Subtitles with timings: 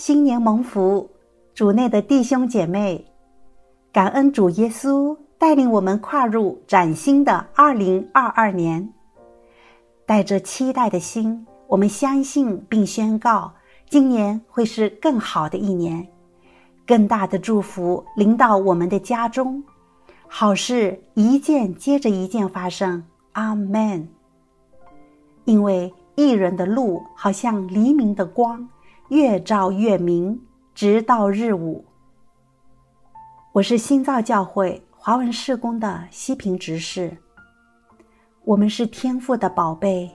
[0.00, 1.10] 新年蒙福，
[1.52, 3.04] 主内的弟兄姐妹，
[3.92, 8.94] 感恩主耶稣带领我们跨入崭新的二零二二年。
[10.06, 13.52] 带着期待的心，我们相信并宣告，
[13.90, 16.08] 今年会是更好的一年，
[16.86, 19.62] 更大的祝福临到我们的家中，
[20.26, 23.04] 好事一件接着一件发生。
[23.32, 24.08] 阿门。
[25.44, 28.66] 因为一人的路好像黎明的光。
[29.10, 30.40] 越照越明，
[30.72, 31.84] 直到日午。
[33.50, 37.16] 我是新造教会华文事工的西平执事。
[38.44, 40.08] 我们是天赋的宝贝，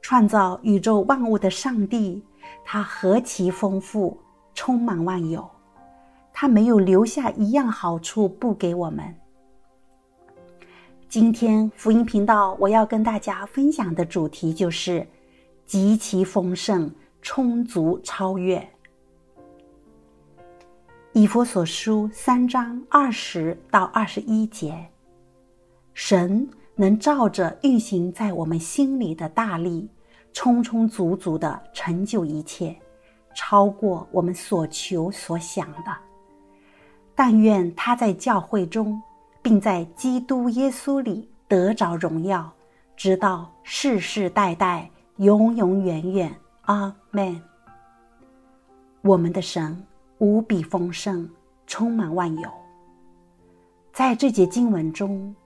[0.00, 2.20] 创造宇宙万物的上帝，
[2.64, 4.18] 他何其丰富，
[4.52, 5.48] 充满万有，
[6.32, 9.14] 他没有留下一样好处不给我们。
[11.08, 15.06] 今天福音频道我要跟大家分享的主题就是
[15.64, 16.92] 极其丰盛。
[17.22, 18.68] 充足超越。
[21.14, 24.86] 以佛所书三章二十到二十一节，
[25.94, 29.88] 神能照着运行在我们心里的大力，
[30.32, 32.74] 充充足足的成就一切，
[33.34, 35.94] 超过我们所求所想的。
[37.14, 39.00] 但愿他在教会中，
[39.42, 42.50] 并在基督耶稣里得着荣耀，
[42.96, 46.34] 直到世世代代，永永远远。
[46.62, 47.42] 阿 Man，。
[49.02, 51.28] 我们的神无比丰盛，
[51.66, 52.50] 充满万有。
[53.92, 55.36] 在这节经文中，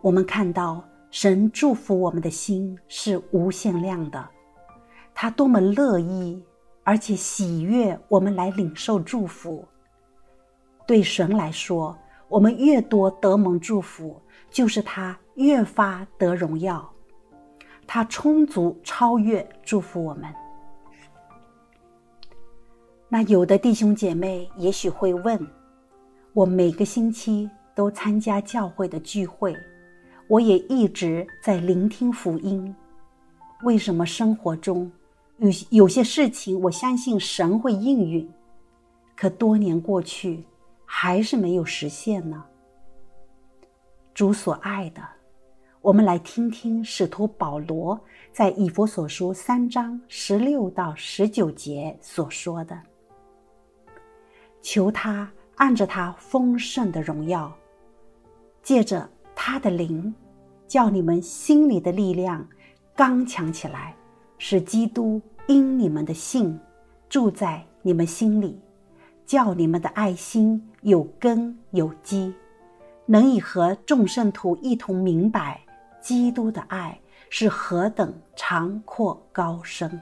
[0.00, 4.28] 我们看到神祝福我们的心是无限量的，
[5.14, 6.44] 他多么乐意
[6.82, 9.64] 而且喜悦我们来领受祝福。
[10.88, 11.96] 对神来说，
[12.28, 16.92] 我们越多得蒙祝福，就是他越发得荣耀，
[17.86, 20.28] 他充足超越祝福我们。
[23.12, 25.38] 那有的弟兄姐妹也许会问：
[26.32, 29.54] 我每个星期都参加教会的聚会，
[30.28, 32.74] 我也一直在聆听福音，
[33.64, 34.90] 为什么生活中
[35.36, 38.26] 有有些事情我相信神会应允，
[39.14, 40.42] 可多年过去
[40.86, 42.42] 还是没有实现呢？
[44.14, 45.02] 主所爱的，
[45.82, 48.00] 我们来听听使徒保罗
[48.32, 52.74] 在以弗所书三章十六到十九节所说的。
[54.62, 57.52] 求他按着他丰盛的荣耀，
[58.62, 60.14] 借着他的灵，
[60.66, 62.46] 叫你们心里的力量
[62.94, 63.94] 刚强起来，
[64.38, 66.58] 使基督因你们的信
[67.08, 68.58] 住在你们心里，
[69.26, 72.32] 叫你们的爱心有根有基，
[73.04, 75.60] 能以和众圣徒一同明白
[76.00, 76.98] 基督的爱
[77.28, 80.00] 是何等长阔高深，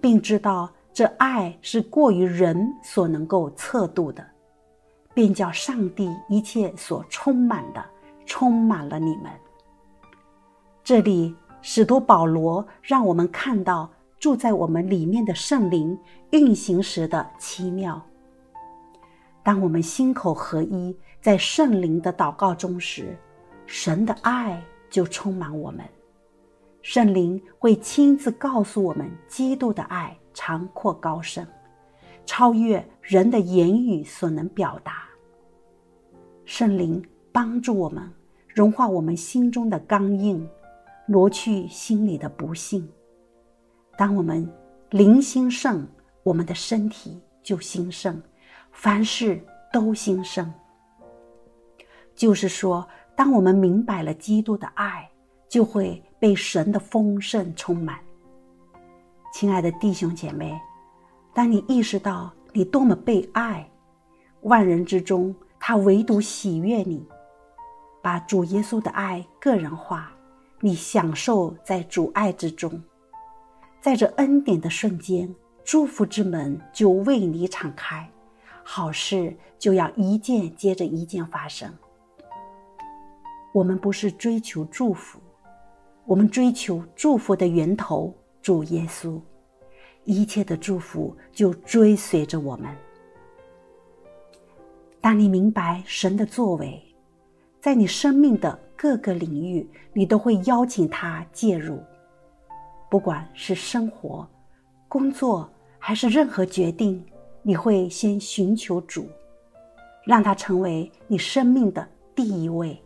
[0.00, 0.70] 并知道。
[0.96, 4.26] 这爱是过于人所能够测度的，
[5.12, 7.84] 便叫上帝一切所充满的
[8.24, 9.30] 充满了你们。
[10.82, 15.98] 这里使徒保罗让我们看到住在我们里面的圣灵
[16.30, 18.00] 运行时的奇妙。
[19.42, 23.14] 当我们心口合一，在圣灵的祷告中时，
[23.66, 25.84] 神的爱就充满我们。
[26.80, 30.16] 圣灵会亲自告诉我们基督的爱。
[30.36, 31.48] 长阔高深，
[32.26, 35.04] 超越人的言语所能表达。
[36.44, 37.02] 圣灵
[37.32, 38.12] 帮助我们
[38.54, 40.46] 融化我们心中的刚硬，
[41.06, 42.86] 挪去心里的不幸。
[43.96, 44.46] 当我们
[44.90, 45.88] 灵兴盛，
[46.22, 48.22] 我们的身体就兴盛，
[48.72, 49.42] 凡事
[49.72, 50.52] 都兴盛。
[52.14, 52.86] 就是说，
[53.16, 55.10] 当我们明白了基督的爱，
[55.48, 57.98] 就会被神的丰盛充满。
[59.38, 60.58] 亲爱的弟兄姐妹，
[61.34, 63.70] 当你意识到你多么被爱，
[64.40, 67.06] 万人之中他唯独喜悦你，
[68.02, 70.10] 把主耶稣的爱个人化，
[70.58, 72.82] 你享受在主爱之中，
[73.78, 75.28] 在这恩典的瞬间，
[75.62, 78.10] 祝福之门就为你敞开，
[78.64, 81.70] 好事就要一件接着一件发生。
[83.52, 85.20] 我们不是追求祝福，
[86.06, 88.14] 我们追求祝福的源头。
[88.46, 89.20] 主耶稣，
[90.04, 92.72] 一切的祝福就追随着我们。
[95.00, 96.80] 当你明白神的作为，
[97.60, 101.82] 在你生命的各个领域，你都会邀请他介入。
[102.88, 104.24] 不管是生活、
[104.86, 107.04] 工作，还是任何决定，
[107.42, 109.08] 你会先寻求主，
[110.04, 111.84] 让他成为你生命的
[112.14, 112.80] 第一位。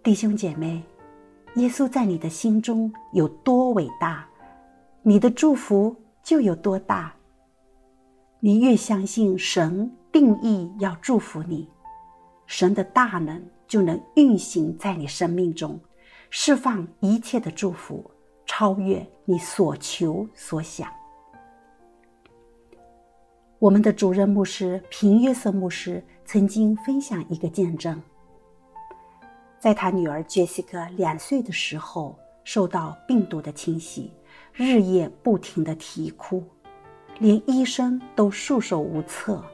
[0.00, 0.80] 弟兄姐妹。
[1.56, 4.24] 耶稣在你的心中有多伟大，
[5.02, 7.12] 你的祝福就有多大。
[8.38, 11.68] 你越相信神定义要祝福你，
[12.46, 15.78] 神的大能就能运行在你生命中，
[16.30, 18.08] 释放一切的祝福，
[18.46, 20.88] 超越你所求所想。
[23.58, 28.00] 我们的主任牧师平约瑟牧师曾经分享一个见证，
[29.60, 34.10] 在他女儿杰西克两岁的时候，受到病毒的侵袭，
[34.54, 36.42] 日夜不停的啼哭。
[37.18, 39.44] 连医生都束手无策。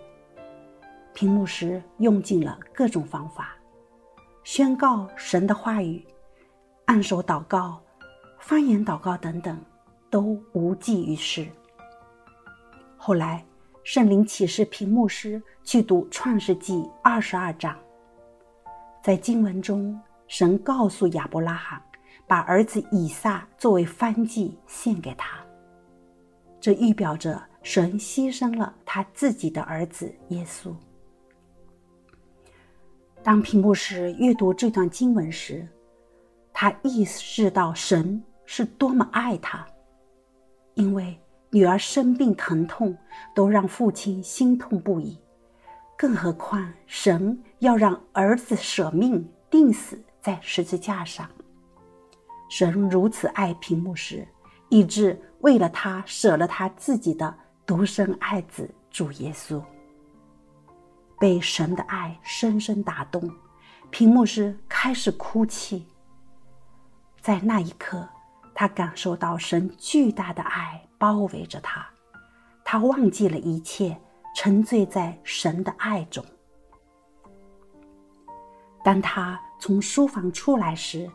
[1.12, 3.56] 屏幕时用尽了各种方法，
[4.44, 6.06] 宣告神的话语，
[6.84, 7.82] 按手祷告、
[8.38, 9.58] 方言祷告等等，
[10.08, 11.48] 都无济于事。
[12.96, 13.44] 后来，
[13.82, 17.76] 圣灵启示屏幕师去读创世纪二十二章，
[19.06, 21.80] 在经文中，神告诉亚伯拉罕，
[22.26, 25.38] 把儿子以撒作为燔祭献给他，
[26.60, 27.40] 这预表着。
[27.62, 30.74] 神牺牲了他自己的儿子耶稣。
[33.22, 35.68] 当屏幕时阅读这段经文时，
[36.52, 39.64] 他意识到神是多么爱他，
[40.74, 41.16] 因为
[41.50, 42.96] 女儿生病疼痛
[43.36, 45.16] 都让父亲心痛不已，
[45.96, 51.28] 更何况神要让儿子舍命钉死在十字架上。
[52.48, 54.26] 神如此爱屏幕时，
[54.68, 57.34] 以致为了他舍了他自己的。
[57.66, 59.60] 独生爱子主耶稣
[61.18, 63.28] 被神的爱深深打动，
[63.90, 65.84] 屏幕师开始哭泣。
[67.20, 68.08] 在那一刻，
[68.54, 71.84] 他感受到神巨大的爱包围着他，
[72.64, 74.00] 他忘记了一切，
[74.38, 76.22] 沉醉在神的爱中。
[78.84, 81.10] 当他从书房出来时，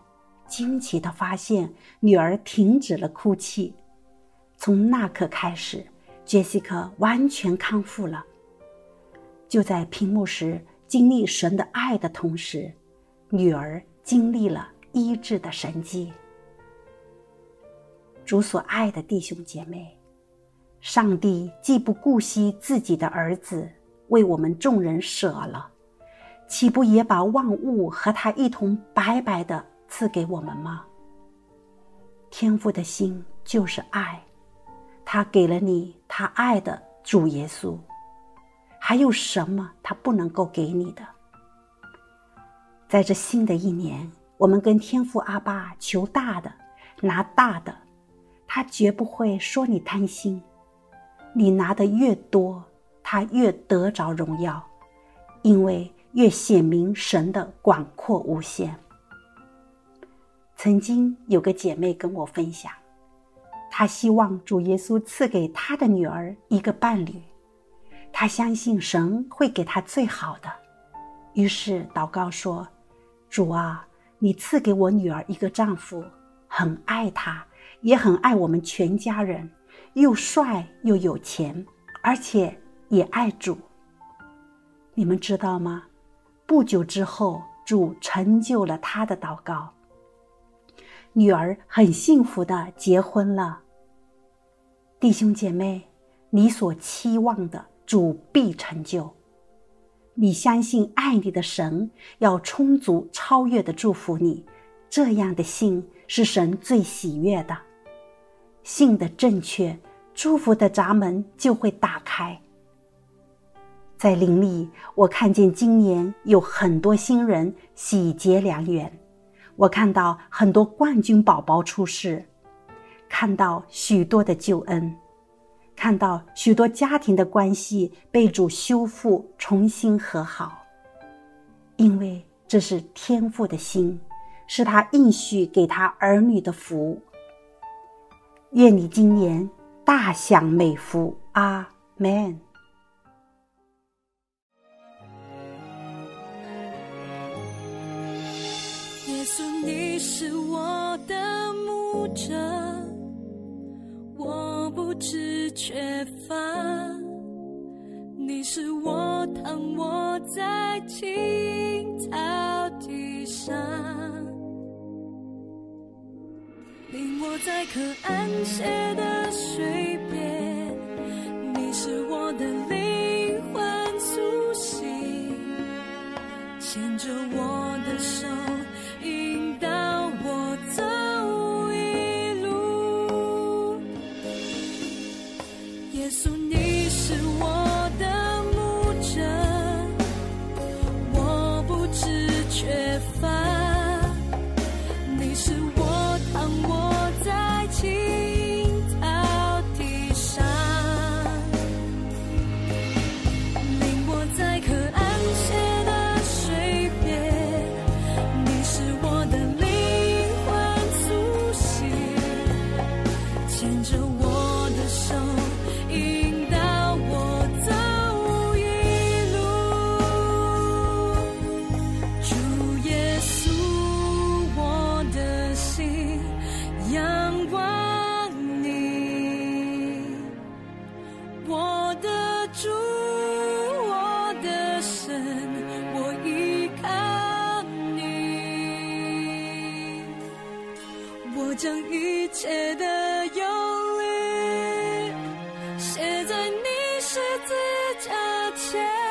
[0.47, 3.75] 惊奇的发现女儿停止了哭泣。
[4.57, 5.85] 从那刻开始。
[6.23, 8.23] 杰西克完全康复了。
[9.49, 12.71] 就在屏幕时经历神的爱的同时，
[13.29, 16.13] 女儿经历了医治的神迹。
[18.23, 19.97] 主所爱的弟兄姐妹，
[20.81, 23.69] 上帝既不顾惜自己的儿子
[24.07, 25.69] 为我们众人舍了，
[26.47, 30.83] 岂不也把万物和他一同白白的赐给我们吗？
[32.31, 34.19] 天父的心就是爱。
[35.05, 37.77] 他给了你他爱的主耶稣，
[38.79, 41.05] 还有什么他不能够给你的？
[42.87, 46.51] 在这新的一年，我们跟天父阿爸求大的，
[47.01, 47.75] 拿大的，
[48.47, 50.41] 他绝不会说你贪心。
[51.33, 52.63] 你拿的越多，
[53.01, 54.61] 他越得着荣耀，
[55.41, 58.75] 因为越显明神的广阔无限。
[60.55, 62.71] 曾经有个姐妹跟我分享。
[63.73, 67.13] 她希望主耶稣赐给她的女儿一个伴侣，
[68.11, 70.51] 她相信神会给她最好的，
[71.33, 72.67] 于是祷告说
[73.29, 73.87] ：“主啊，
[74.19, 76.03] 你赐给我女儿一个丈夫，
[76.47, 77.45] 很爱她，
[77.79, 79.49] 也很爱我们全家人，
[79.93, 81.65] 又帅又有钱，
[82.03, 82.57] 而且
[82.89, 83.57] 也爱主。”
[84.93, 85.83] 你们知道吗？
[86.45, 89.69] 不久之后，主成就了他的祷告。
[91.13, 93.59] 女儿很幸福的结婚了。
[94.99, 95.87] 弟兄姐妹，
[96.29, 99.13] 你所期望的主必成就。
[100.13, 104.45] 你相信爱你的神要充足超越的祝福你，
[104.89, 107.57] 这样的信是神最喜悦的。
[108.63, 109.77] 信的正确，
[110.13, 112.39] 祝福的闸门就会打开。
[113.97, 118.91] 在林里，我看见今年有很多新人喜结良缘。
[119.55, 122.25] 我看到很多冠军宝宝出世，
[123.07, 124.95] 看到许多的救恩，
[125.75, 130.63] 看到许多家庭的关系被主修复、重新和好，
[131.75, 133.99] 因为这是天父的心，
[134.47, 136.99] 是他应许给他儿女的福。
[138.51, 139.49] 愿你今年
[139.85, 141.65] 大享美福，阿
[141.95, 142.37] 门。
[149.63, 152.33] 你是我的牧者，
[154.17, 156.35] 我不知缺乏。
[158.17, 162.09] 你是我躺卧在青草
[162.81, 163.55] 地上，
[167.23, 168.63] 我在可安歇
[168.95, 170.75] 的水边。
[171.53, 175.35] 你是我的灵魂苏醒，
[176.59, 178.40] 牵着我的手。
[241.51, 243.43] 我将一切的忧
[243.99, 245.13] 虑
[245.77, 247.53] 写在你十字
[247.99, 249.10] 架前。